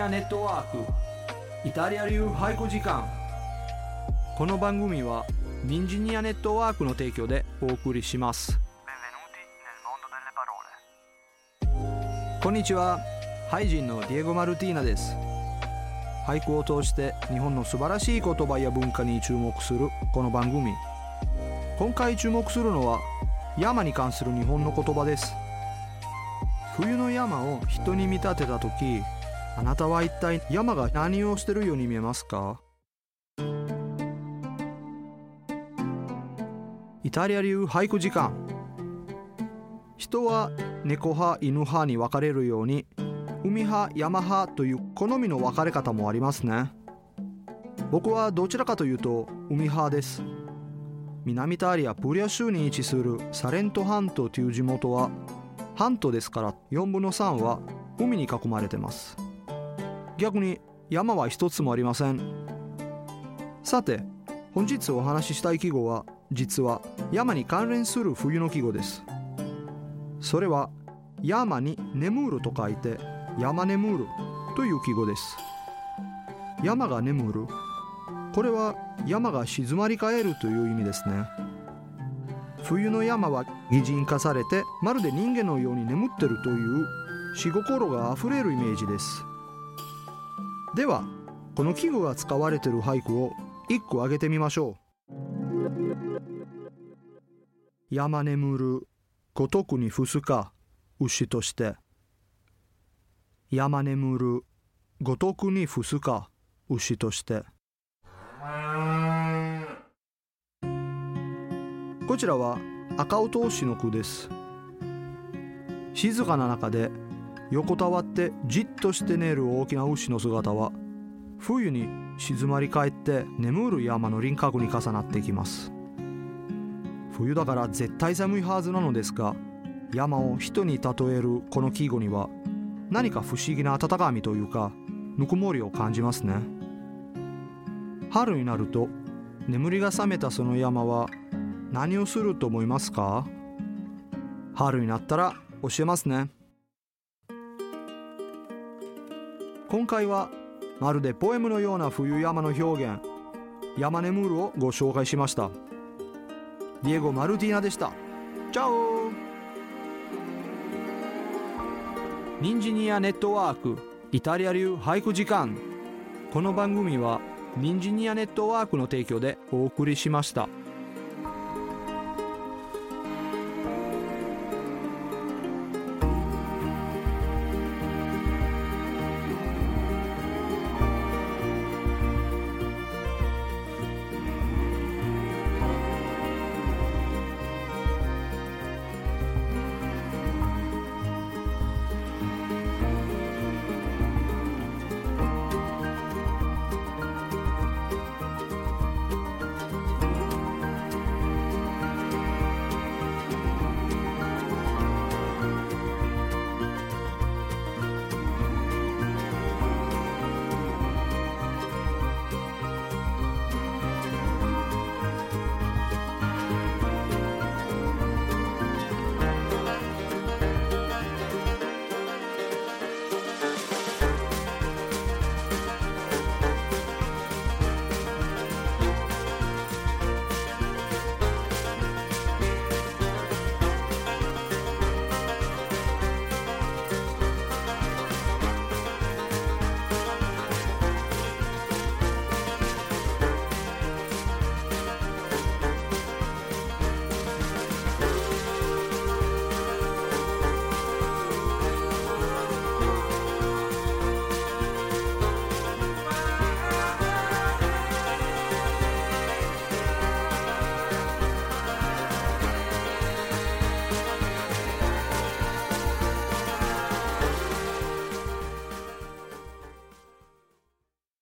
[0.00, 0.78] ニアネットワーク
[1.68, 3.06] イタリア流俳句時間
[4.38, 5.26] この番組は
[5.66, 8.58] ニンジニアネットワークの提供でお送りします.
[12.42, 12.98] こんにちは。
[13.50, 15.14] ハイジンのディエゴ・マルティーナです。
[16.26, 20.72] 俳句を通して日本の素晴らしい言葉や文化に注目するこの番組。
[21.78, 23.00] 今回注目するのは
[23.58, 25.34] 山に関する日本の言葉です。
[26.78, 29.02] 冬の山を人に見立てた時
[29.60, 32.62] あなたは一体山が何をしてるように見えますか？
[37.04, 38.32] イタリア流俳句時間。
[39.98, 40.50] 人は
[40.82, 42.86] 猫派犬派に分かれるように
[43.44, 46.72] 海派山派という好みの分かれ方もありますね。
[47.90, 50.22] 僕はどちらかというと海派です。
[51.26, 55.10] 南イタリアプリア州に位置するサレント半島という地元は
[55.74, 57.60] 半島ですから4分の3は
[57.98, 59.18] 海に囲まれてます。
[60.20, 62.20] 逆に山は一つもありません。
[63.62, 64.02] さて
[64.52, 69.02] 本日お話ししたい季語は実は山に関連する冬の季語です。
[70.20, 70.68] それは
[71.22, 72.98] 山に眠ると書いて
[73.38, 74.06] 山眠る
[74.56, 75.38] という季語です。
[76.62, 77.46] 山が眠る。
[78.34, 78.74] これは
[79.06, 81.24] 山が静まり返るという意味ですね。
[82.64, 86.86] 冬の山は擬人化されてまるで人間のように眠ってるという
[87.34, 89.24] 死心があふれるイメージです。
[90.74, 91.04] では
[91.56, 93.32] この季語が使われている俳句を
[93.68, 94.90] 一句挙げてみましょう。
[97.90, 98.88] 山眠る
[99.34, 100.52] ごとくに伏すか
[101.00, 101.74] 牛として。
[103.50, 104.44] 山眠る
[105.02, 106.30] ごとくに伏すか
[106.68, 107.42] 牛として。
[112.06, 112.58] こちらは
[112.96, 114.28] 赤尾投資の句です。
[115.94, 116.90] 静かな中で
[117.50, 120.72] 横たわってじっとして寝る大きな牛の姿は
[121.38, 125.72] 冬に静まり返って眠る山の輪郭に重なっていきます。
[127.12, 129.34] 冬だから絶対寒いはずなのですが
[129.92, 132.28] 山を人に例えるこの季語には
[132.90, 134.70] 何か不思議な温かみというか
[135.16, 136.34] ぬくもりを感じますね。
[138.10, 138.88] 春になると
[139.48, 141.08] 眠りが覚めたその山は
[141.72, 143.26] 何をすると思いますか？
[144.54, 146.30] 春になったら教えますね。
[149.70, 150.30] 今回は
[150.80, 152.98] まるでポエムのような冬山の表現
[153.78, 155.48] 山眠るをご紹介しました。
[156.82, 157.92] ディエゴ・マルティーナでした。
[158.50, 159.12] チャオ
[162.40, 163.78] ニンジニアネットワーク
[164.10, 165.56] イタリア流俳句時間。
[166.32, 167.20] この番組は
[167.56, 170.48] ニンジニアネットワークの提供でお送りしました。